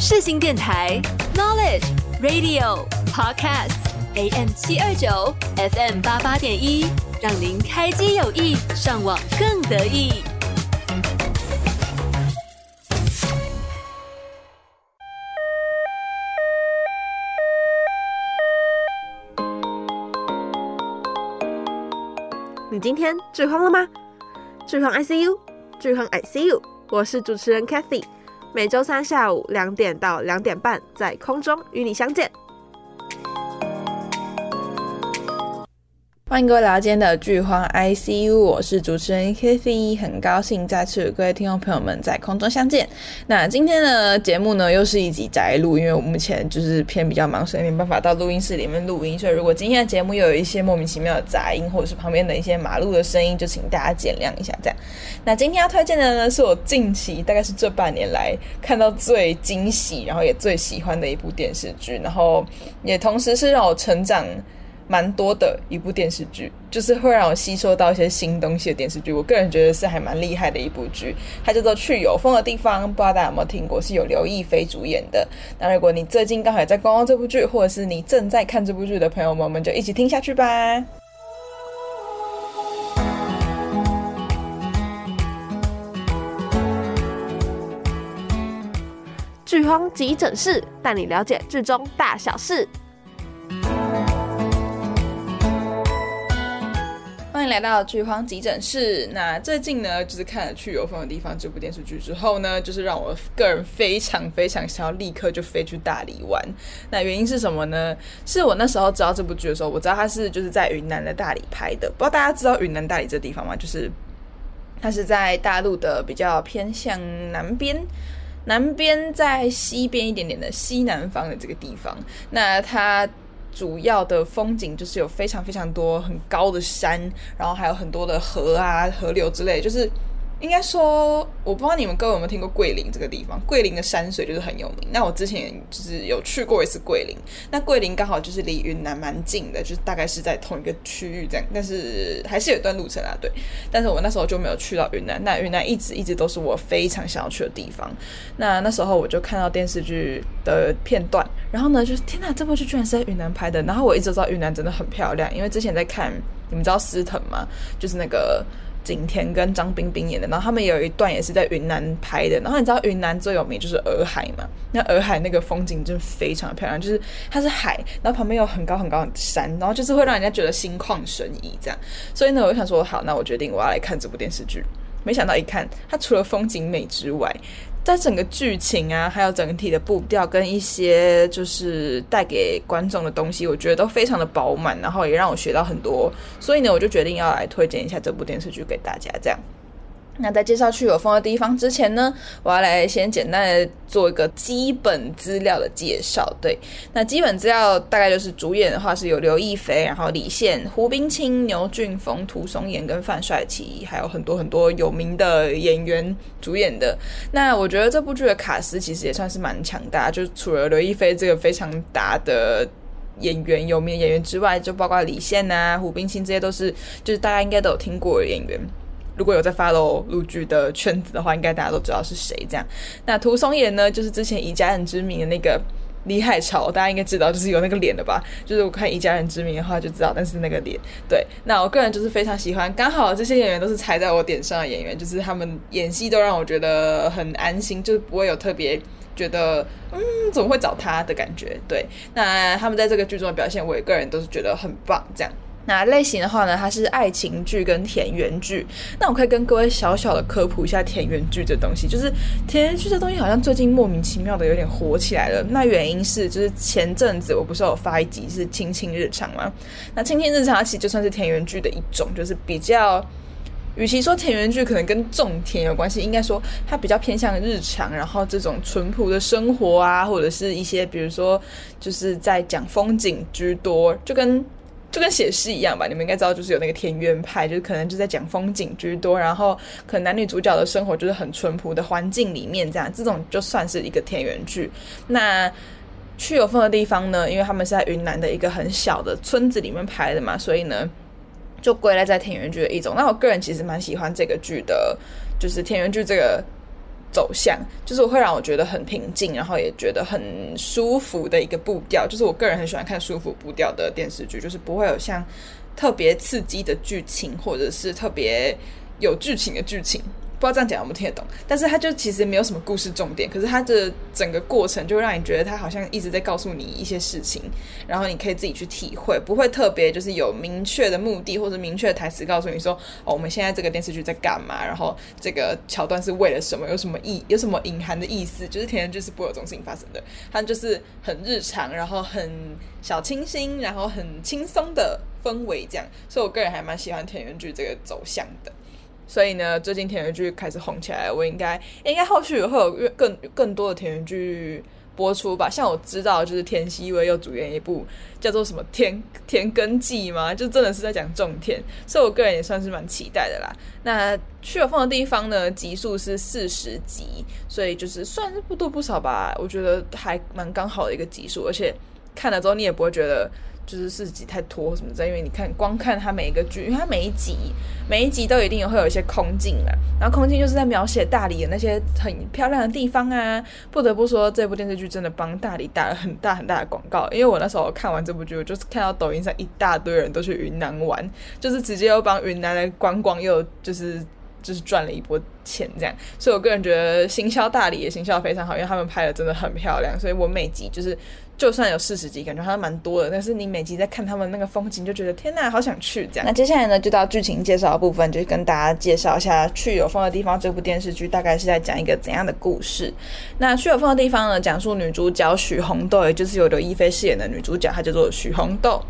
[0.00, 1.00] 世新电台
[1.34, 1.84] Knowledge
[2.22, 3.72] Radio Podcast
[4.14, 6.86] AM 七二九 FM 八八点一，
[7.20, 10.22] 让您开机有意，上网更得意。
[22.70, 23.88] 你今天剧荒了吗？
[24.64, 25.36] 剧荒 ICU，
[25.80, 28.04] 剧荒 ICU，我是主持人 Cathy，
[28.58, 32.28] 每周三下午两点到两点半在空中与你相见。
[36.30, 42.86] 欢迎各位来到今天的剧荒 ICU，我是主持人 Kathy，很高兴再次与各位听众朋友们在空中相见。
[43.28, 49.18] 那今天的节目呢，又是一集宅录，因为我目前就是偏比较忙，所以没办法到录音室里面录音。
[49.18, 54.52] 所以如果今天的节目又有一些莫名其妙的杂音，或者是旁边的一些马路的声音，就请大家见谅一下。
[54.62, 54.76] 这样，
[55.24, 62.44] 那今天要推荐的呢，是我近期大概是这半年来看到最惊喜，然后也最喜欢的一部电视剧，然后
[62.84, 64.26] 也同时是让我成长。
[64.88, 69.12] 蛮多的一部电视剧，就是会让我吸收到一些新东西的电视剧。
[69.12, 73.80] 我个人觉得是还蛮厉害的一部剧，它叫做《去有风的地方》，不知道大家有没有听过？
[73.80, 75.28] 是由刘亦菲主演的。
[75.58, 80.82] 那如果你最近刚好也在观望这部剧，或者是你正在看这部剧的朋友们，我们就一起听下去吧。
[89.44, 92.68] 剧荒急诊室带你了解剧中大小事。
[97.38, 99.08] 欢迎来到剧荒急诊室。
[99.12, 106.44] 那最近呢，就是看了《去有风的地方》这部电视剧之后呢，就是让我个人非常非常想要立刻就飞去大理玩。
[106.90, 107.96] 那原因是什么呢？
[108.26, 111.88] 是我那时候知道这部剧的时候，我知道它是就是在云南的大理拍的。
[111.90, 113.54] 不知道大家知道云南大理这地方吗？
[113.54, 113.88] 就是
[114.82, 116.98] 它是在大陆的比较偏向
[117.30, 117.80] 南边，
[118.46, 121.96] 南边在西边一点点的西南方的这个地方。
[122.30, 123.08] 那它。
[123.58, 127.00] 主要的风景就是有非常非常多很高的山，
[127.36, 129.90] 然后还有很多的河啊、河流之类，就是。
[130.40, 133.40] 应该说，我不知道你们各位有没有听过桂林这个地方。
[133.44, 134.88] 桂林的山水就是很有名。
[134.92, 137.16] 那我之前就是有去过一次桂林。
[137.50, 141.44] 那桂林刚好就是离云南蛮近的，就是大概是在同一个区域这样。
[141.52, 143.28] 但是还是有一段路程啊，对。
[143.72, 145.20] 但是我那时候就没有去到云南。
[145.24, 147.90] 那云南一直一直都是我非常想要去的地方。
[148.36, 153.60] 那那时候我就看到电视剧的片段，然后呢，就是天哪，这部剧居然是在云南拍的。
[153.62, 156.12] 然后我一直知道云南真的很漂亮，因为之前在看，
[156.48, 157.44] 你们知道司藤吗？
[157.80, 158.46] 就是那个。
[158.88, 162.40] 景甜跟张彬彬演的，然后他们有一段也是在云南拍的。
[162.40, 164.48] 然后你知道云南最有名就是洱海嘛？
[164.72, 166.98] 那洱海那个风景真的非常漂亮，就是
[167.30, 171.78] 它是海，然后旁边有很高很高的山，然后就是会让人家觉得心旷神怡这样。
[172.14, 174.64] 所以呢，我就想说，好，那我决定我要来看这部电视剧。
[175.04, 177.34] 没想到一看，它除了风景美之外，
[177.88, 189.38] 在整个剧情啊，还有整体的步调跟一些就是带给观众的东西，我觉得都非常的饱满，然后也让我学到很多，所以呢，我就决定要来推荐一下这部电视剧给大家，这样。
[190.18, 192.12] 那在介绍去有风的地方之前呢，
[192.42, 196.30] 我要来先简单的做一个基本资料的介绍。
[196.40, 196.58] 对，
[196.92, 206.98] 那基本资料大概就是主演的话是有刘亦菲，然后李现、胡冰卿、牛俊峰、涂松岩跟范帅奇，还有很多很多有名的演员主演的。
[207.32, 212.68] 那我觉得这部剧的卡司其实也算是蛮强大，就除了刘亦菲这个非常大的
[213.20, 216.74] 演员、有名演员之外，就包括李现啊、胡冰卿这些都是
[217.04, 218.60] 就是大家应该都有听过的演员。
[219.18, 222.36] 如果有在 follow 陆剧的圈子的话，应该大家都知道是谁。
[222.48, 222.64] 这样，
[223.04, 225.60] 那涂松岩呢，就是之前以家人之名的那个
[226.04, 228.22] 李海潮，大家应该知道，就是有那个脸的吧？
[228.46, 231.26] 就是我看以家人之名的话就知道，但是那个脸，对。
[231.44, 238.80] 那我个人就是非常喜欢，刚好这些演员都是踩在我点上的演员，就是他们演戏都让我觉得很安心，就是不会有特别
[239.16, 240.00] 觉得嗯
[240.32, 241.58] 怎么会找他的感觉。
[241.66, 245.32] 对，那他们在这个剧中的表现，我个人都是觉得很棒，这样。
[245.68, 248.66] 那类型的话呢，它是爱情剧跟田园剧。
[248.98, 252.10] 那我可以跟各位小小的科普一下田园剧这东西，就是
[252.46, 255.44] 田园剧这东西好像最近莫名其妙的有点火起来了。
[255.50, 259.52] 那原因是就是前阵子我不是有发一集是《卿卿日常》吗？
[259.94, 263.06] 那《卿卿日常》其实就算是田园剧的一种，就是比较，
[263.76, 271.38] 与其说田园剧可能跟种田有关系，应该说它比较偏向日常，然后这种淳朴的生活啊，或者是一些比如说
[271.78, 274.42] 就是在讲风景居多，就跟。
[274.90, 279.54] 就跟写诗一样吧，你们应该知道，就是有那个田园派，就是可能就在讲风景居多，然后
[279.86, 284.70] 可能男女主角的生活就是很淳朴的环境里面，这样这种就算是一个田园剧。
[285.06, 285.50] 那
[286.16, 290.88] 去有风的地方呢，因为他们是在云南的一个很小的村子里面拍的嘛，所以呢
[291.60, 292.94] 就归类在田园剧的一种。
[292.96, 294.98] 那我个人其实蛮喜欢这个剧的，
[295.38, 296.42] 就是田园剧这个
[297.10, 300.22] 走向，就是我会让我觉得很平静，然后也觉得很
[300.56, 302.06] 舒服的一个步调。
[302.06, 305.24] 就是我个人很喜欢看舒服步调的电视剧，就是不会有像
[305.76, 308.56] 特别刺激的剧情，或者是特别
[309.00, 310.02] 有剧情的剧情。
[310.40, 317.42] 不知道这样讲有没有听得懂，但是它就其实没有什么故事重点，可是它的整个过程就会让你觉得它好像一直在告诉你一些事情，
[317.86, 322.72] 然后你可以自己去体会，不会特别就是有明确的目的或者明确的台词告诉你说，
[323.04, 332.30] 哦，我们现在这个电视剧在干嘛，然后这个桥段是为了什么，有什么意，有什么隐含的意思，就是田园剧是不会有这种事情发生的，它就是很日常，然后很
[332.80, 338.52] 小清新，然后很轻松的氛围这样，所以我个人还蛮喜欢田园剧这个走向的。
[339.08, 344.62] 所以呢，最近甜甜剧开始红起来，我应该应该后续也会有更更多的甜甜剧
[344.94, 345.48] 播出吧。
[345.50, 347.86] 像我知道，就是田曦薇又主演一部
[348.20, 350.34] 叫做什么《田田耕记》吗？
[350.34, 353.50] 就真的是在讲种田，所以我个人也算是蛮期待的啦。
[353.82, 359.34] 那去有风的地方呢，集数是四十集，所以就是算是不多不少吧。
[359.38, 361.74] 我觉得还蛮刚好的一个集数，而且
[362.14, 363.30] 看了之后你也不会觉得。
[363.68, 367.36] 就是四集太拖什么的，因为你看光看它每一个剧，因为它每一集
[367.86, 369.70] 每一集都一定会有一些空镜嘛，
[370.00, 373.44] 然后空镜就是在描写大理的那些很漂亮的地方啊。
[373.70, 381.06] 不得不说，这部电视剧真的帮大理打了很大很大的广告，因为我那时候看完这部剧，我就是看到抖音上一大堆人都去云南玩，
[381.38, 384.02] 就是直接又帮云南的观光又就是
[384.42, 390.96] 就是赚了一波钱这样，所以我个人觉得行销大理也行销非常好，因为他们拍的真的很漂亮，所以我每集就是。
[391.38, 393.08] 就算有四十集，感觉还蛮多的。
[393.08, 396.26] 但是你每集在看他们那个风景，就觉得天呐，好想去这样。
[396.26, 402.92] 那接下来呢，就到剧情介绍的部分，就跟大家介绍一下《去有风的地方》这部电视剧大概是在讲一个怎样的故事。
[403.38, 408.82] 那《去有风的地方》呢，讲述女主角许红豆，也就是由刘亦菲饰演的女主角，她叫做许红豆。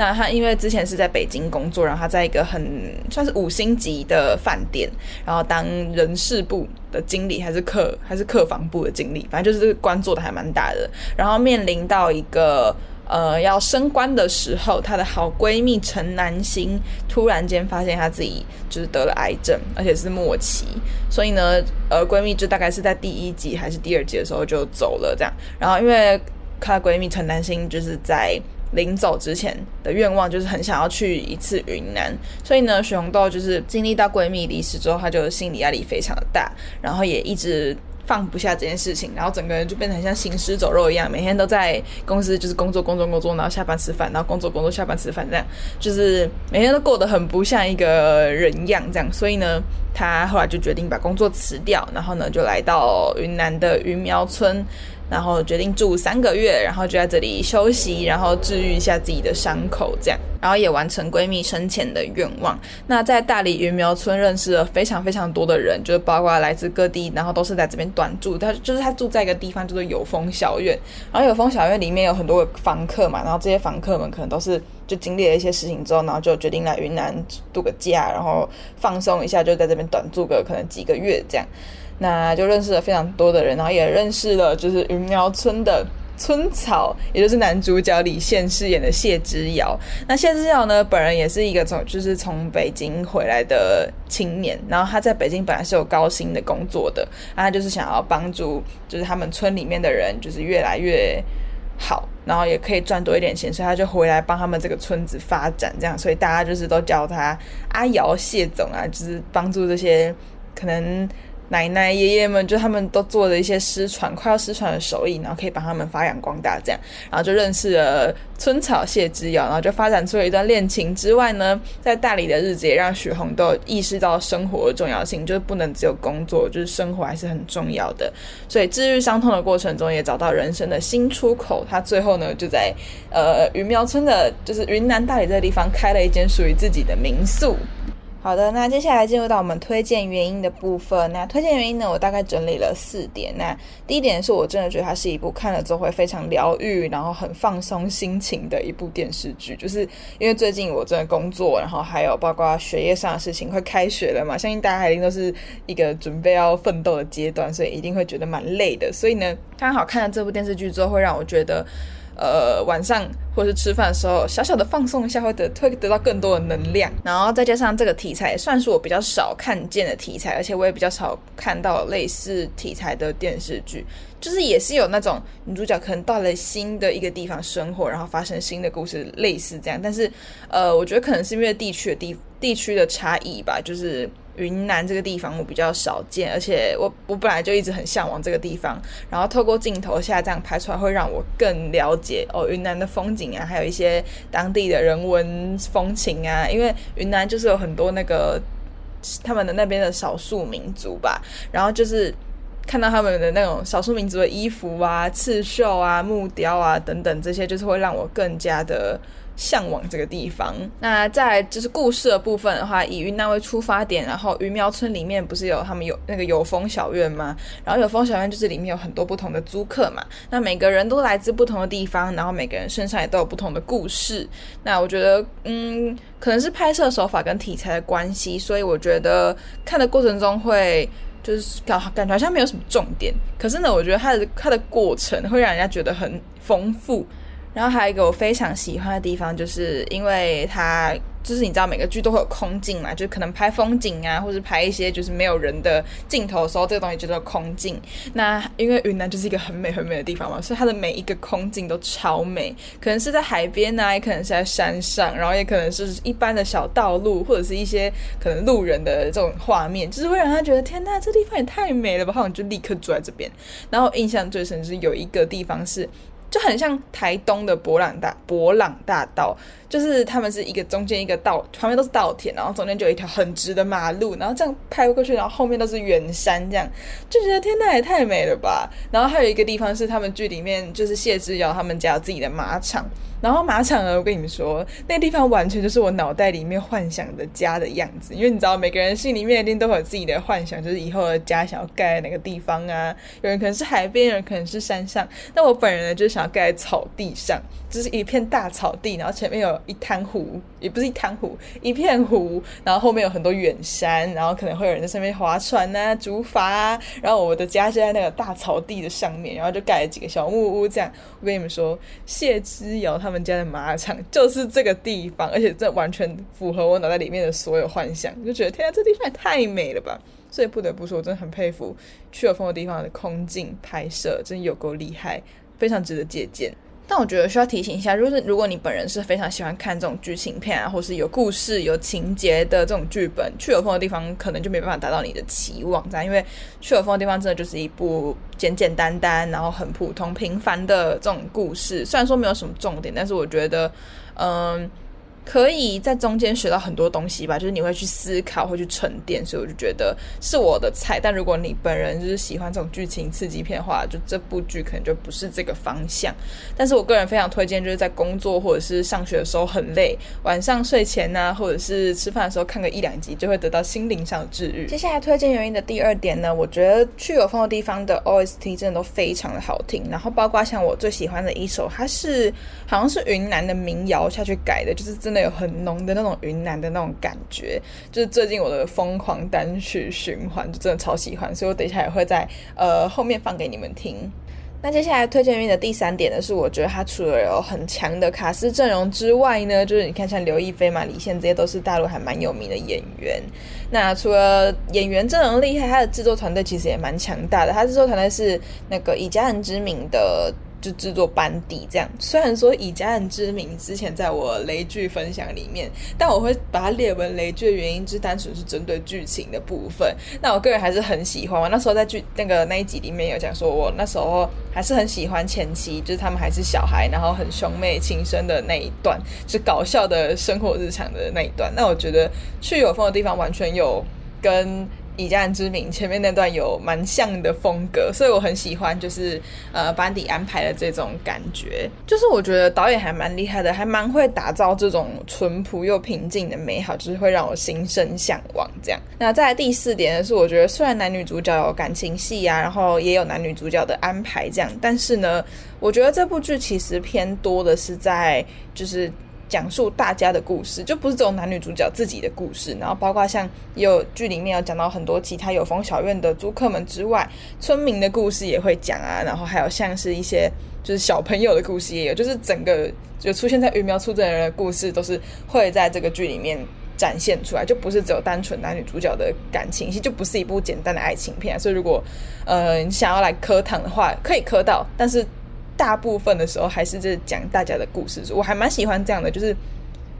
[0.00, 4.88] 那他因为之前是在北京工作，然后他在一个很算是五星级的饭店，
[5.26, 5.62] 然后当
[5.92, 10.88] 人事部的经理，还是客还是客房部的经理，反正就是这个官做的还蛮大的。
[11.18, 12.74] 然后面临到一个
[13.06, 20.64] 呃要升官的时候，她的好闺蜜陈南星突然间发现她自己就是得了癌症，而且是末期，
[21.10, 25.30] 所以呢，呃，闺蜜就大概是在第一集还是第二集的时候就走了这样。
[25.58, 26.18] 然后因为
[26.58, 28.40] 她闺蜜陈南星就是在。
[28.72, 36.50] 临走之前的愿望就是很想要去一次云南，所以呢，许红豆就是经历到闺蜜离世之后，她就心理压力非常的大，
[36.80, 37.76] 然后也一直
[38.06, 45.44] 放不下这件事情，然后整个人就变成像行尸走肉一样，每天都在公司就是工作工作工作，然后下班吃饭，然后工作工作下班吃饭，这样
[45.80, 49.60] 就是每天都过得很不像一个人样这样，所以呢，
[49.92, 54.64] 她后来就决定把工作辞掉，然后呢，就来到云南的云苗村。
[55.10, 62.58] 然后决定住三个月，然后就在这里休息，然后治愈一下自己的伤口，这样，然后也完成闺蜜生前的愿望。
[62.86, 68.38] 那在大理云苗村认识了非常非常多的人，就是包括来自各地，然后都是在这边短住。
[68.38, 70.78] 他就是他住在一个地方叫做有风小院，
[71.12, 77.12] 然后有风小院里面有很多房客嘛，然后这些房客们可能都是就经历了一些事情之后，然后就决定来云南
[77.52, 81.44] 度个假，然后放松一下，就在这边短住个可能几个月这样。
[82.00, 85.86] 那就认识了非常多的人，然后也认识了就是云苗村的
[86.16, 89.78] 村草，也就是男主角李现饰演的谢之遥。
[90.08, 97.06] 那谢之遥呢，本人也是一个从就是从北京回来的青年，然后他在北京本来是有高薪的工作的，
[97.36, 101.22] 他就是想要帮助就是他们村里面的人就是越来越
[101.78, 107.38] 好，然后也可以赚多一点钱，所以他就回来帮他们这个村子发展，这样，所以大家就是都叫他
[107.70, 110.14] 阿遥谢总啊，就是帮助这些
[110.54, 111.06] 可能。
[111.50, 116.80] 奶奶、爷爷们就他们都做了一些失传、快要失传的手艺，然后可以帮他们发扬光大，这样，
[117.10, 120.94] 然后就认识了村草谢之遥，然后就发展出了一段恋情。
[120.94, 128.12] 之外呢，在大理的日子也让许红豆意识到生活的重要性，就是不能只有工作，就是生活还是很重要的。
[128.48, 131.66] 所以治愈伤痛的过程中，也找到人生的新出口。
[131.68, 132.72] 他最后呢，就在
[133.10, 137.56] 呃云苗村的，就是云南大理这个地方开了一间属于自己的民宿。
[138.22, 141.10] 好的，那接下来进入到我们推荐原因的部分。
[141.10, 143.34] 那推荐原因呢，我大概整理了四点。
[143.38, 149.56] 那第一点是我真的觉得它是一部看了之后会非常疗愈，然后很放松心情的一部电视剧。
[149.56, 155.34] 就是因为最近我真的工作，然后还有包括学业上的事情，快开学了嘛，相信大家一定都是
[155.64, 158.92] 一个准备要奋斗的阶段，所以一定会觉得蛮累的。
[158.92, 161.64] 所以呢，刚好看了这部电视剧之后，会让我觉得。
[162.20, 166.92] 呃，晚上或者是吃饭的时候，小小的放松一下，会得会得到更多的能量。
[167.02, 173.86] 然后再加上这个题材，算是我比较少看见的题材，而且我也比较少看到类似题材的电视剧。
[174.20, 179.80] 就是也是有那种女主角可能到了新的一个地方生活，然后发生新的故事，类似这样。
[179.82, 180.12] 但是，
[180.50, 184.06] 呃，我觉得可能是因为地区的地地区的差异吧，就是
[184.40, 198.40] 云南这个地方我比较少见，而且我我本来就一直很向往这个地方，然后透过镜头下这样拍出来，会让我更了解哦云南的风景啊，还有一些当地的人文风情啊，因为云南就是有很多那个
[199.22, 202.14] 他们的那边的少数民族吧，然后就是。
[202.66, 209.00] 看到他们的那种少数民族的衣服啊、刺绣啊、木雕啊等等，这些就是会让我更加的
[209.40, 210.54] 向往这个地方。
[210.80, 217.34] 那在就是故事的部分的话，以云南为出发点，然后鱼苗村里面不是有他们有那个有风小院吗？
[217.64, 220.04] 然后有风小院就是里面有很多不同的租客嘛。
[220.28, 224.28] 那每个人都来自不同的地方，然后每个人身上也都有不同的故事。
[224.62, 230.86] 那我觉得，嗯，可能是拍摄手法跟题材的关系，所以我觉得看的过程中会。
[231.22, 237.06] 就是感感觉好像没有什么重点，可是呢，我觉得它的它的过程会让人家觉得很丰富。
[237.60, 240.94] 然后还有一个我非常喜欢的地方，就是因为它。
[241.22, 247.78] 就是你知道每个剧都会有空镜嘛，就可能拍风景啊，或者拍一些就是没有人的镜头的时候，这个东西叫做空镜。
[248.14, 263.30] 那因为云南就是一个很美很美的地方嘛，所以它的每一个空镜都超美，可能是在海边啊，也可能是在山上，然后也可能是一般的小道路，或者是一些可能路人的这种画面，就是会让他觉得天呐，这地方也太美了吧，好像就立刻住在这边。
[263.68, 265.86] 然后印象最深是有一个地方是。
[266.30, 269.36] 就很像台东的博朗大博朗大道，
[269.70, 276.68] 就是他们是一个中间一个稻，旁边都是稻田，然后中间就有一条很直的马路，然后这样拍过去，然后后面都是远山，这样
[277.08, 278.68] 就觉得天呐，也太美了吧。
[278.90, 282.84] 然后还有一个地方是他们剧里面就是谢之遥他们家有自己的马场。
[283.22, 288.14] 然后马场呢，我跟你们说，那个地方完全就是我脑袋里面幻想的家的样子。
[288.14, 292.96] 因为你知道，每个人心里面一定都有自己的幻想，就是以后的家想要盖在哪个地方啊？
[293.20, 295.06] 有人可能是海边，有人可能是山上。
[295.34, 306.80] 但我本人呢，就想要盖在草地上，就是一片大草地，然后前面有一滩湖，也不是一滩湖，一片湖，然后后面有很多远山，然后可能会有人在上面划船啊、竹筏啊。
[307.02, 310.90] 然后我的家就在那个大草地的上面，然后就盖了几个小木屋，这样。
[311.20, 313.10] 我跟你们说，谢之遥他。
[313.10, 320.00] 们家的马场就是这个地方，而且这完全符合我脑袋里面的所有幻想，就觉得天啊，这地方也太美了吧！
[320.30, 321.74] 所以不得不说，我真的很佩服
[322.12, 325.20] 去有风的地方的空镜拍摄，真的有够厉害，
[325.58, 326.54] 非常值得借鉴。
[326.90, 336.24] 但我觉得需要提醒一下，如果是如果你本人是非常喜欢看这种剧情片啊，或是有故事、有情节的这种剧本，去有风的地方可能就没办法达到你的期望，这样，因为
[336.60, 341.86] 去有风的地方真的就是一部简简单单，然后很普通平凡的这种故事。
[341.86, 343.70] 虽然说没有什么重点，但是我觉得，
[344.16, 344.68] 嗯。
[345.30, 350.98] 可以在中间学到很多东西吧，就是你会去思考，会去沉淀，所以我就觉得是我的菜。
[351.00, 356.12] 但如果你本人就是喜欢这种剧情刺激片的话，就这部剧可能就不是这个方向。
[356.56, 364.66] 但是我个人非常推荐，就是在工作或者是上学的时候很累，晚上睡前呢、或者是吃饭的时候看个一两集，就会得到心灵上的治愈。
[364.66, 372.34] 接下来推荐原因的第二点呢，我觉得去有风的地方的 OST 真的都非常的好听，然后包括像我最喜欢的一首，它是
[372.66, 375.19] 好像是云南的民谣下去改的，就是真的。
[375.20, 377.60] 有很浓的那种云南的那种感觉，
[377.92, 383.96] 就是最近我的疯狂单曲循环，就真的超喜欢，所以我等一下也会在呃后面放给你们听。
[384.62, 393.22] 那接下来推荐原因的第三点呢，是我觉得它除了有很强的卡司阵容之外呢，就是你看像刘亦菲嘛、李现这些都是大陆还蛮有名的演员。
[393.70, 397.52] 那除了演员阵容厉害，它的制作团队其实也蛮强大的。
[397.52, 400.32] 它制作团队是那个以家人之名的。
[400.60, 409.96] 就制作班底这样，虽然说以家人之名之前在我雷剧分享里面，但我会把它列为雷剧的原因，就是单纯是针对剧情的部分。
[410.20, 411.40] 那我个人还是很喜欢。
[411.40, 421.52] 我那时候在剧那个那一集里面有讲说，我那时候还是很喜欢前期，就是他们还是小孩，然后很兄妹情深的那一段，是搞笑的生活日常的那一段。
[421.56, 423.84] 那我觉得去有风的地方完全有
[424.20, 424.68] 跟。
[424.96, 429.20] 以家人之名前面那段有蛮像的风格，所以我很喜欢，就是
[429.52, 438.80] 呃班底安排的这种感觉，就是我觉得导演还蛮厉害的，还蛮会打造这种淳朴又平静的美好，就是会让我心生向往这样。
[438.98, 445.24] 那再来第四点呢，是我觉得虽然男女主角有感情戏啊，然后也有男女主角的安排这样，但是呢，
[445.60, 448.92] 我觉得这部剧其实偏多的是在就是。
[449.30, 457.08] 讲述大家的故事，就不是这种男女主角自己的故事，然后包括像也有剧里面有讲到很多其他有风小院的租客们之外，
[457.38, 460.28] 村民的故事也会讲啊，然后还有像是一些
[460.64, 462.68] 就是小朋友的故事也有，就是整个
[462.98, 466.36] 就出现在鱼苗村的人的故事都是会在这个剧里面
[466.76, 471.38] 展现出来，就不是只有单纯男女主角的感情戏，就不是一部简单的爱情片。
[471.38, 471.80] 所以如果
[472.26, 475.06] 呃你想要来磕糖的话，可以磕到，但是。
[475.60, 479.36] 大部分的时候还是在讲大家的故事，我还蛮喜欢这样的，就是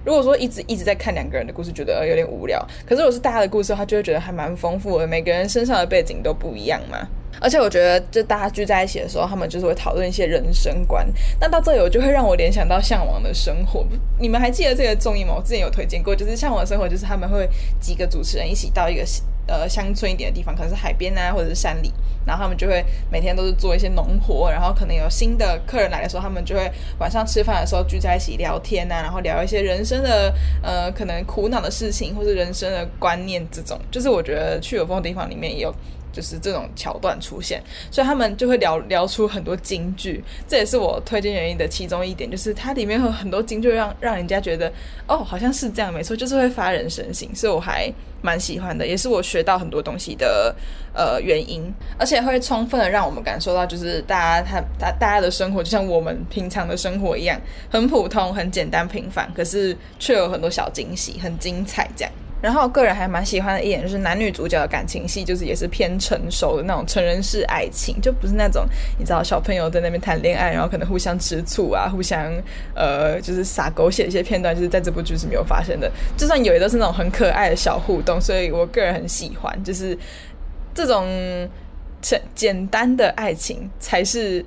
[0.06, 2.66] 如果说一直一直在看两个人的故事，觉得有点无聊。
[2.86, 5.06] 可是如果是大家的故事他，就会觉得还蛮丰富的。
[5.06, 7.06] 每个人身上的背景都不一样嘛。
[7.40, 11.06] 而且我觉得，就大家聚在一起的时候，他们就是会讨论一些人生观。
[11.40, 13.80] 那到这里，我就会让我联想到《向往的生活》。
[14.18, 15.34] 你们还记得这个综艺吗？
[15.36, 17.48] 我之前有推荐过，就是《向往的生活》，就是他们会
[17.80, 19.04] 几个主持人一起到一个
[19.46, 21.92] 呃乡村一点的地方，可能是海边啊，或者是山里，
[22.26, 33.80] 然后他们就会每天都是做一些农活，然后可能有新的客人来的时候，他们就会晚上吃饭的时候聚在一起聊天啊，然后聊一些人生的呃可能苦恼的事情，或者人生的观念这种。
[33.90, 35.74] 就是我觉得去有风的地方里面也有。
[36.12, 44.70] 就是这种桥段出现，所以他们就会聊聊出很多金句，这也是我推荐原因的其中一点，就是它里面有很多金句让，让让人家觉得
[45.06, 47.88] 哦，好像是这样，没错，就是会发人深省，所以我还
[48.20, 50.52] 蛮喜欢的，也是我学到很多东西的
[50.92, 57.40] 呃原因，而且会充分的让我们感受到，就是大家他大大家的生活就像我们平常的生活一样，
[57.70, 62.12] 很普通、很简单、平凡，可是却有很多小惊喜，很精彩这样。
[62.40, 68.66] 然后我个人还蛮喜欢的一点就是男女主角的感情戏，就是也是偏成熟的那种成人式爱情，就不是那种
[68.98, 72.32] 你知道小朋友在那边谈恋爱，然后可能互相吃醋啊，互相
[72.74, 75.90] 呃就是撒狗血一些片段，就是在这部剧是没有发生的。
[76.16, 79.96] 就算有，也都是那种很可爱的小互动，所以我个人很喜欢，就是
[80.74, 81.06] 这种
[82.00, 84.44] 简简单的爱情才是。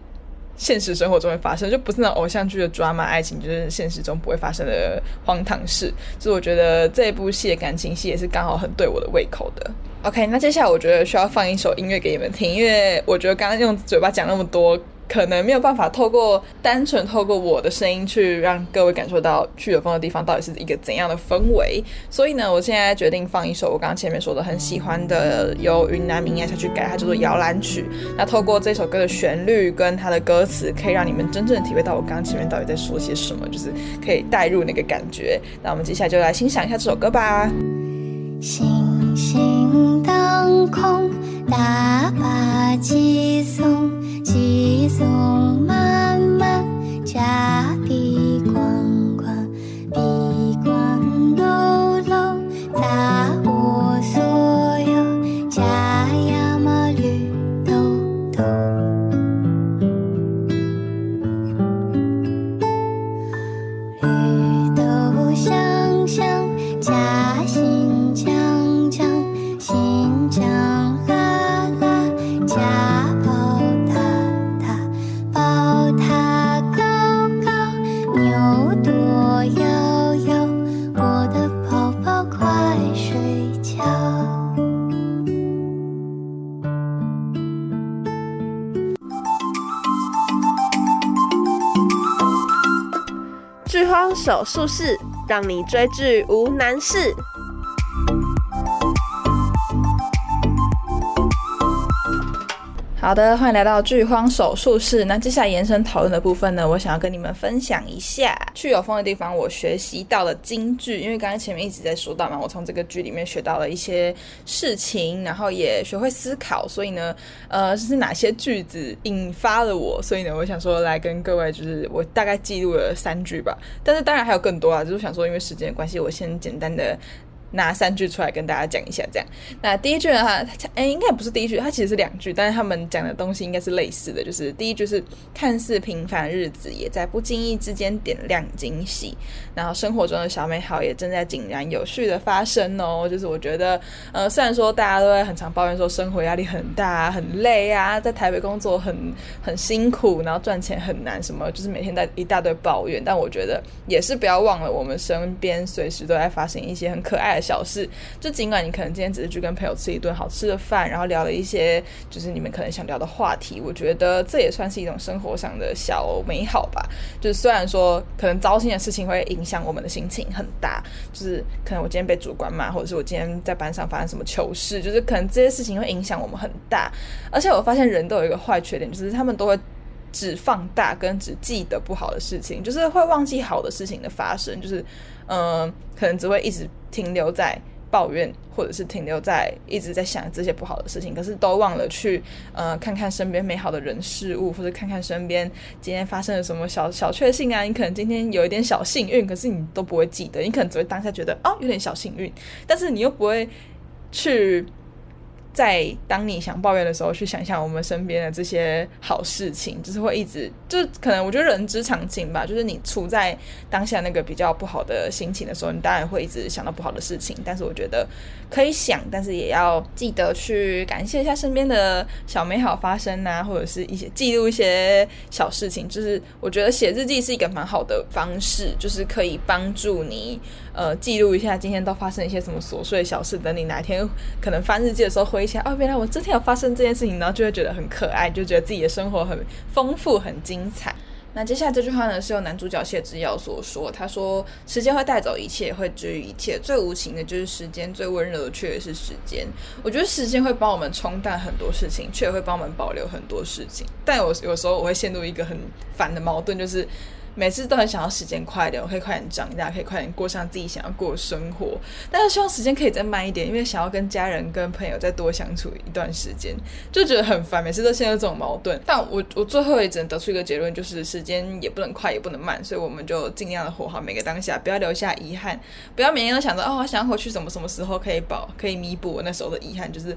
[0.55, 5.93] 现实生活中会发生，就不是那偶像剧的 drama 爱情，就是现实中不会发生的荒唐事。
[6.19, 9.71] 所以我觉得这一部戏的感情戏也是刚好很对我的胃口的。
[10.03, 14.79] OK，那接下来我觉得需要放一首音乐给你们听，因为我觉得刚刚用嘴巴讲那么多。
[15.07, 27.85] 可能没有办法透过单纯透过我的声音去让各位感受到去有风的地方到底是一个怎样的氛围，所以呢，我现在决定放一首我刚刚前面说的很喜欢的，由云南民谣下去改，它叫做摇篮曲。
[28.17, 33.71] 那透过这首歌的旋律跟它的歌词，可以让你们真正体会到我刚刚前面到底在说些什么，就是
[34.03, 35.39] 可以带入那个感觉。
[35.61, 37.51] 那我们接下来就来欣赏一下这首歌吧。
[38.41, 41.09] 星星当空，
[41.55, 43.91] 大把鸡送。
[44.23, 45.07] 鸡送
[45.67, 46.65] 漫漫，
[47.05, 48.55] 家壁宽
[49.15, 49.47] 宽，
[49.91, 52.39] 壁宽楼楼，
[94.43, 97.15] 荒手术士，让你追剧无难事。
[103.13, 105.05] 好的，欢迎来到剧荒手术室。
[105.05, 110.99] 那接下来延伸讨论的部分呢，我想要跟你们分享一下去有风的地方，我学习到的金句。
[110.99, 114.11] 因为刚刚前面一直在说到嘛，我从这个剧里面学到了一些
[114.47, 116.67] 事情，然后也学会思考。
[116.67, 117.15] 所以呢，
[117.49, 120.01] 呃，是哪些句子引发了我？
[120.01, 123.55] 所以呢，我想说来跟各位，就是我大概记录了三句吧。
[123.83, 126.97] 但是当然还有更多啊，就是想说，因为时间的关系，我先简单的。
[127.53, 129.27] 拿三句出来跟大家讲一下，这样。
[129.61, 130.43] 那第一句的话，
[130.75, 134.23] 哎，应该不是第一句，它其实是两句，但是他们讲的东西应该是类似的。
[134.23, 135.01] 就是第一句是
[135.33, 139.15] 看似平凡日子，也在不经意之间点亮惊喜。
[139.55, 143.07] 然后生活中的小美好也正在井然有序的发生哦。
[143.07, 143.79] 就是我觉得，
[144.11, 149.13] 呃，虽然说大家都会很常抱怨说生活压力很大、很累啊，在台北工作很
[149.43, 153.03] 很辛苦，然后赚钱很难，什么就是每天在一大堆抱怨。
[153.05, 157.42] 但我觉得也是不要忘了，我们身边随时都在发生一些很可爱的。
[157.43, 157.87] 小事，
[158.19, 166.87] 就尽管你可能今天只是去跟朋友吃一顿好吃的饭，然后聊了一些就是你们可能想聊的话题，我觉得这也算是一种生活上的小美好吧。
[167.19, 176.89] 就是虽然说可能糟心的事情会影响我们的心情很大，就是可能我今天被主管骂，或者是我今天在班上发生什么糗事，就是可能这些事情会影响我们很大。
[177.29, 179.59] 而且我发现人都有一个坏缺点，就是他们都会
[180.13, 184.85] 只放大跟只记得不好的事情，就是会忘记好的事情的发生，就是
[185.27, 186.65] 嗯、可能只会一直。
[186.93, 192.21] 停留在抱怨，或者是停留在一直在想这些不好的事情，可是都忘了去
[192.53, 197.63] 呃看看身边美好的人事物，或者看看身边今天发生了什么小小确幸啊。
[197.63, 202.31] 你可能今天有一点小幸运，可是你都不会记得，你可能只会当下觉得哦有点小幸运，
[202.67, 203.49] 但是你又不会
[204.11, 204.63] 去
[205.53, 212.45] 在当你想抱怨的时候，去想象我们身边的这些好事情，就是会一直，就可能我觉得人之常情吧。
[212.45, 213.37] 就是你处在
[213.69, 217.37] 当下那个比较不好的心情的时候，你当然会一直想到不好的事情。
[217.45, 218.07] 但是我觉得
[218.49, 225.87] 可以想，但是也要记得去感谢一下身边的小美好发生啊，或者是一些记录一些小事情。
[225.87, 230.39] 就是我觉得写日记是一个蛮好的方式，就是可以帮助你
[230.73, 234.07] 呃记录一下今天都发生一些什么琐碎小事，等你哪天
[234.41, 235.63] 可能翻日记的时候回忆起来。
[235.63, 239.39] 哦，原来我之前有发生这件事情，然后就会觉得很可爱，就觉得自己的生活很
[239.71, 240.93] 丰富、很精彩。
[241.35, 243.91] 那接下来这句话呢，是由男主角谢之遥所说。
[243.91, 246.59] 他说：“时间会带走一切，会治愈一切。
[246.61, 249.47] 最无情的就是时间，最温柔的却是时间。
[249.81, 253.83] 我觉得时间会帮我们冲淡很多事情，却会帮我们保留很多事情。
[254.05, 255.57] 但我有时候我会陷入一个很
[255.95, 256.87] 烦的矛盾，就是。”
[257.35, 261.77] 每次都很想要时间快一点，我可以快点长大，可以快点过上自己想要过的生活。
[262.11, 266.55] 但是希望时间可以再慢一点，因为想要跟家人、跟朋友再多相处一段时间，
[266.91, 267.63] 就觉得很烦。
[267.63, 268.79] 每次都陷入这种矛盾。
[268.85, 275.59] 但我我最后也只能得出一个结论，就是时间也不能快，也不能慢，所以我们就尽量的活好每个当下，不要留下遗憾，
[275.95, 280.15] 不要每天都想着哦，我想回去什么什么时候可以保，可以弥补我那时候的遗憾，就是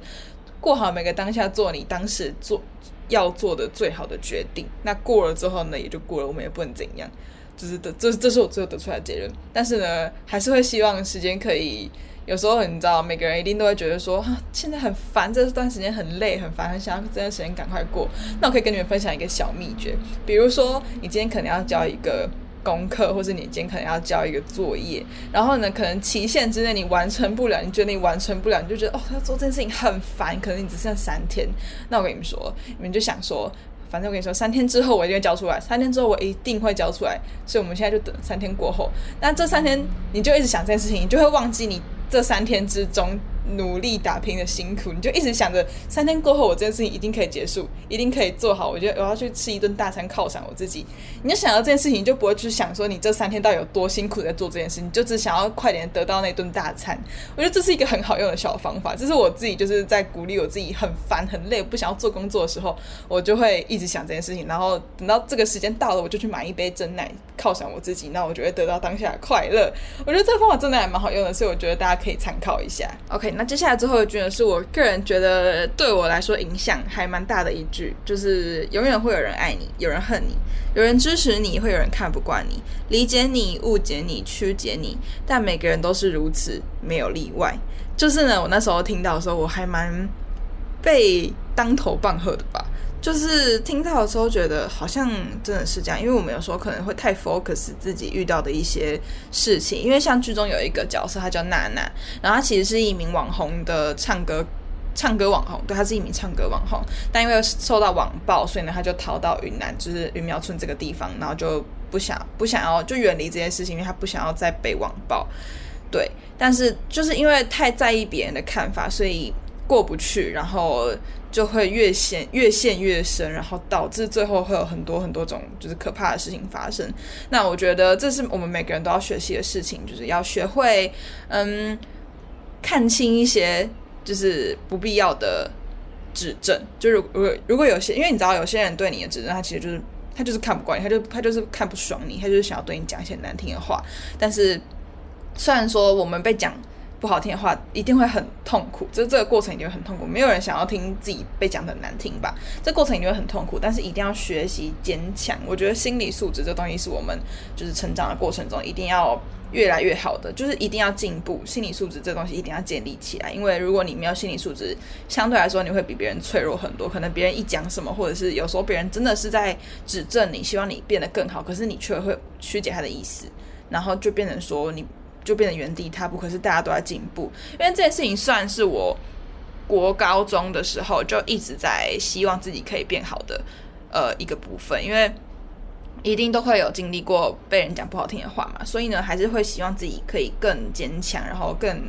[0.60, 2.60] 过好每个当下，做你当时做。
[3.08, 7.08] 要做的最好的决定，那过了之后呢，也就过了，我们也不能怎样，
[7.56, 9.30] 就是的，这这是我最后得出来的结论。
[9.52, 11.90] 但是呢，还是会希望时间可以，
[12.26, 18.08] 有时候你知道，每个人一定都会觉得说，现在很烦，这段时间很累，很烦，很想要这段时间赶快过。
[18.40, 22.28] 那我可以跟你们分享一个小秘诀，比如说，你今天可能要交一个。
[22.66, 25.00] 功课，或是你今天可能要交一个作业，
[25.30, 31.48] 然后呢，可能期限之内你完成不了，你觉得你完成不了，你就觉得哦，他做这件事情很烦，可能你只剩三天。
[31.88, 33.48] 那我跟你们说，你们就想说，
[33.88, 37.20] 反正我跟你说，三天之后我一定会交出来，三天之后我一定会交出来。
[37.46, 38.90] 所以我们现在就等三天过后。
[39.20, 39.80] 那这三天
[40.12, 43.16] 你就一直想这件事情，你就会忘记你这三天之中。
[43.54, 48.68] 努力打拼的辛苦，你就一直想着三天过后我这件事情一定可以结束，一定可以做好。
[48.68, 50.84] 我觉得我要去吃一顿大餐犒赏我自己。
[51.22, 56.98] 你就想到这件事情，你就不会去想说你这三天到底有多辛苦在做这件事，你就只想要快点得到那顿大餐。
[57.36, 58.96] 我觉得这是一个很好用的小方法。
[58.96, 64.46] 这是我自己就是在鼓励我自己很烦很累不想要做工作的时候，我就会一直想这件事情。
[64.46, 69.72] 然后等到这个时间到了，我就去买一杯真奶犒赏我自己，那我就会得到当下的快乐。
[70.04, 72.90] 我觉得这个方法真的还蛮好用的，所以我觉得大家可以参考一下。
[73.10, 73.35] OK。
[73.36, 80.34] 那接下来最后一句呢，是我个人觉得对我来说影响还蛮大的一句，就是永远会有人爱你，有人恨你，
[80.74, 84.96] 有人支持你，会有人看不惯你，理解你，误解你，曲解你，
[85.26, 87.54] 但每个人都是如此，没有例外。
[87.96, 90.08] 就是呢，我那时候听到的时候，我还蛮
[90.82, 92.64] 被当头棒喝的吧。
[93.00, 95.08] 就是听到的时候，觉得好像
[95.44, 99.80] 真的是这样，因为我们有时候可能会太 focus 自己遇到的一些事情。
[99.80, 101.82] 因为像剧中有一个角色，他叫娜娜，
[102.20, 104.44] 然后他其实是一名网红的唱歌
[104.94, 106.82] 唱歌网红，对，他是一名唱歌网红，
[107.12, 115.26] 但因为受到网暴，所以呢，他就逃到云南，就是云苗村这个地方，然后就不想不想要就远离这件事情，因为他不想要再被网暴。
[115.88, 119.32] 对，但是就是因为太在意别人的看法，所以
[119.66, 120.90] 过不去，然后。
[121.28, 126.90] 就会越陷越陷越深，然后导致最后会有很多很多种就是可怕的事情发生。
[127.28, 130.90] 那我觉得这是我们每个人都要学习的事情，就是要学会
[131.28, 131.78] 嗯
[132.62, 133.68] 看清一些
[134.02, 135.50] 就是不必要的
[136.14, 136.58] 指正。
[136.78, 139.78] 就如如果如果有些，因为你知道有些人对你的指正，他其实就是
[140.14, 143.84] 他就是看不惯你，他就他就是看不爽你，他就是想要对你讲一些难听的话。
[144.18, 144.58] 但是
[145.36, 146.54] 虽然说我们被讲。
[146.98, 150.06] 不好听的话一定会很痛苦，就是这个过程一定会很痛苦。
[150.06, 152.34] 没有人想要听自己被讲的难听吧？
[152.62, 155.38] 这过程一定会很痛苦，但是一定要学习坚强。
[155.46, 157.18] 我觉得心理素质这东西是我们
[157.54, 159.20] 就是成长的过程中一定要
[159.52, 161.42] 越来越好的，就是一定要进步。
[161.44, 164.74] 心理素质这东西一定要建立起来，因为如果你没有心理素质，
[165.06, 166.88] 相对来说你会比别人脆弱很多。
[166.88, 169.54] 可能别人一讲什么，或者是有时候别人真的是在
[169.86, 173.26] 指正你，希望你变得更好，可是你却会曲解他的意思，
[173.68, 174.86] 然后就变成说你。
[175.26, 177.30] 就变得原地踏步，可是大家都在进步。
[177.52, 178.96] 因为这件事情算是我
[179.66, 183.38] 国高中的时候就一直在希望自己可以变好的
[183.90, 185.12] 呃一个部分，因为
[186.02, 191.82] 一定都会有经历过被人讲不好听的话嘛，所以呢还是会希望自己可以更坚强，然后更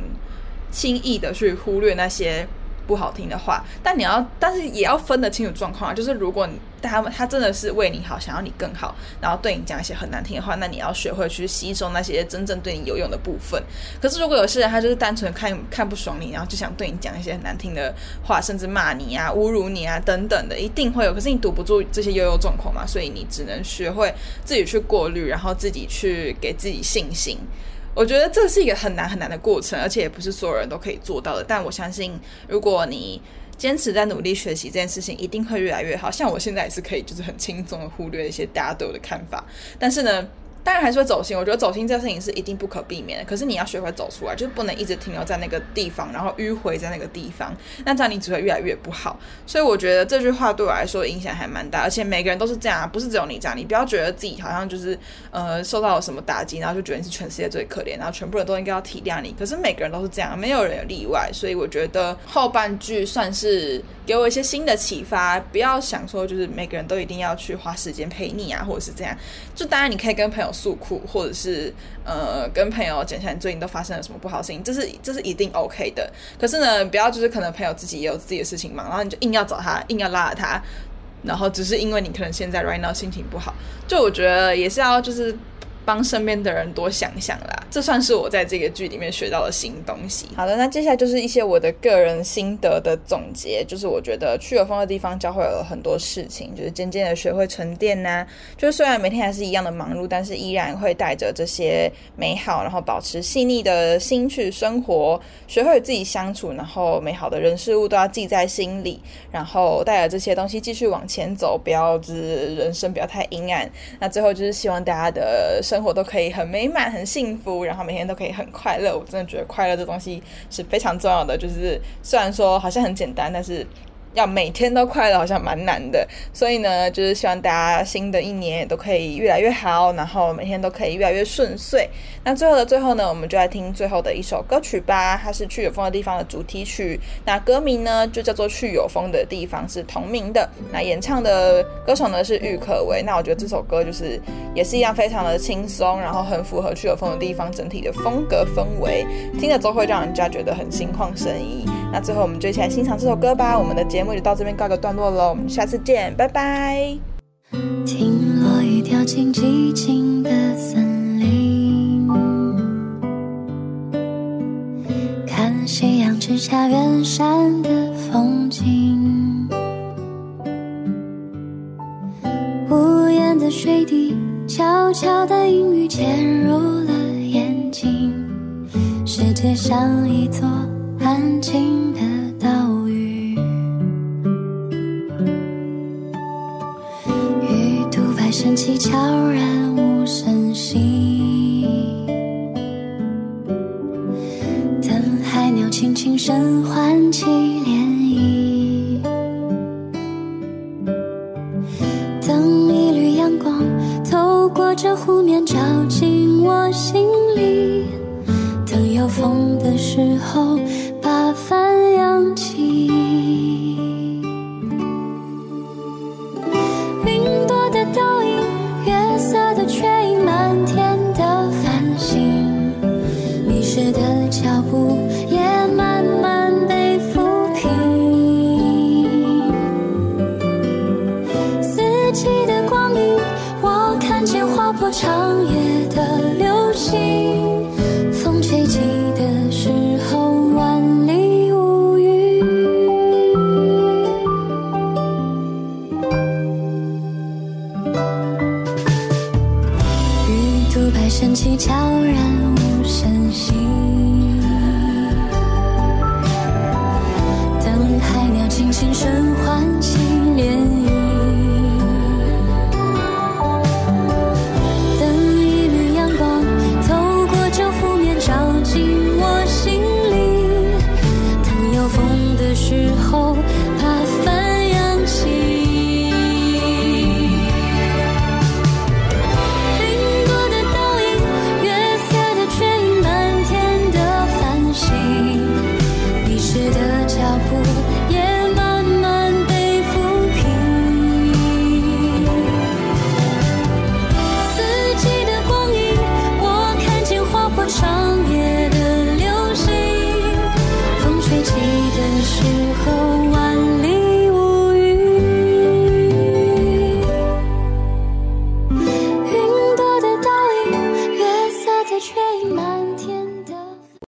[0.70, 2.46] 轻易的去忽略那些。
[2.88, 5.94] 不好听的话，但你要，但是也要分得清楚状况。
[5.94, 6.48] 就是如果
[6.80, 13.62] 他们他真的是为你好，想要你更好，然后对你讲一些很难听的话，那你要学会去吸收那些真正对你有用的部分。
[14.00, 21.12] 可是如果有些人他就是单纯看看不爽你，然后就想对你讲一些很难听的话，甚至骂你啊、侮辱你啊等等的，一定会有。
[21.12, 27.36] 可是你堵不住这些优优状况嘛，所以你只能学会自己去过滤，然后自己去给自己信心。
[27.98, 31.42] 我觉得这是一个很难很难的过程，而且也不是所有人都可以做到的。
[31.42, 33.20] 但我相信，如果你
[33.56, 36.08] 坚持在努力学习这件事情，一定会越来越好。
[36.08, 39.44] 像我现在也是可以，就是很轻松的忽略一些大家对我的看法。
[39.80, 40.28] 但是呢，
[40.68, 43.24] 当然还是会走心，我觉得走心这件事情是一定不可避免的。
[43.24, 49.18] 可是你要学会走出来，就是不能一直停留在那个地方，然后迂回在那个地方，那这样你只会越来越不好。
[49.46, 53.56] 所以我觉得这句话对我来说影响还蛮大，而且每个人都是这样啊，不是只有你这样。
[53.56, 54.98] 你不要觉得自己好像就是
[55.30, 59.34] 呃受到了什么打击，然后就觉得你是全世界最可怜，然后全部人都应该要体谅你。
[59.38, 61.30] 可是每个人都是这样，没有人有例外。
[61.32, 69.16] 所以我觉得后半句算是给我一些新的启发，不要想说就是每个人都一定要去花时间陪你啊，或者是这样。
[69.54, 70.52] 就当然你可以跟朋友。
[70.58, 71.72] 诉苦，或者是
[72.04, 76.10] 呃跟朋友讲一下你最近都发生了什么不好的事情，这是这是一定 OK 的。
[76.40, 80.60] 可是呢，不要就是可能朋友自己也有自己的事情嘛，然后你就硬要找他，硬要拉着他，
[81.22, 83.54] 然后只是因为你可能现在 right now 心情不好，
[83.86, 85.36] 就我觉得也是要就是。
[85.88, 90.26] 帮身边的人多想想啦，这算是我在这个剧里面学到的新东西。
[90.36, 98.26] 好的，那接下来就是一些我的个人心得的总结，就是我觉得去有风的地方教会了很多事情，就是渐渐的学会沉淀呐。
[98.58, 109.00] 就是虽然每天还是一样的忙碌，但是依然会带着这些美好，然后保持细腻的心去生活，学会与自己相处，然后美好的人事物都要记在心里，
[109.32, 113.66] 然后带着这些东西继续往前走，不要就是人生不要太阴暗。
[113.98, 115.77] 那最后就是希望大家的生。
[115.78, 118.98] 生活都可以很美满、很幸福，然后每天都可以很快乐。
[118.98, 121.38] 我真的觉得快乐这东西是非常重要的。
[121.38, 123.64] 就是虽然说好像很简单，但是。
[124.18, 131.88] 要每天都快乐好像蛮难的，所以呢，就是希望大家新的一年也都可以越来越好，然后每天都可以越来越顺遂。
[132.24, 136.98] 那最后的最后呢，我们就来听最后的一首歌曲吧，它是《去有风的地方》的主题曲。
[137.24, 140.48] 那歌名呢就叫做《去有风的地方》，是同名的。
[140.72, 143.00] 那演唱的歌手呢是郁可唯。
[143.02, 144.20] 那我觉得这首歌就是
[144.52, 149.06] 也是一样非常的轻松，然后很符合去有风的地方整体的风格氛围，
[149.38, 151.64] 听了之后会让人家觉得很心旷神怡。
[151.92, 153.58] 那最后我们就一起来欣赏这首歌吧。
[153.58, 156.96] 我们的节目就到这边告个段落喽，我们下次见，拜拜。
[157.86, 162.06] 听落雨掉进寂静的森林，
[165.26, 169.48] 看夕阳之下远山的风景，
[172.68, 174.14] 无言的水滴，
[174.46, 178.12] 悄悄的阴雨潜入了眼睛，
[179.06, 180.46] 世界像一座
[181.08, 182.00] 安静的
[182.38, 183.34] 岛屿，
[187.40, 188.92] 鱼肚白升起，悄
[189.30, 191.66] 然无声息，
[194.82, 194.92] 等
[195.24, 199.00] 海鸟轻轻声唤起涟漪，
[202.20, 203.64] 等一缕阳光
[204.04, 205.56] 透过这湖面照
[205.88, 207.02] 进我心
[207.34, 207.86] 里，
[208.70, 210.58] 等有风的时候。
[211.08, 212.57] 把帆扬起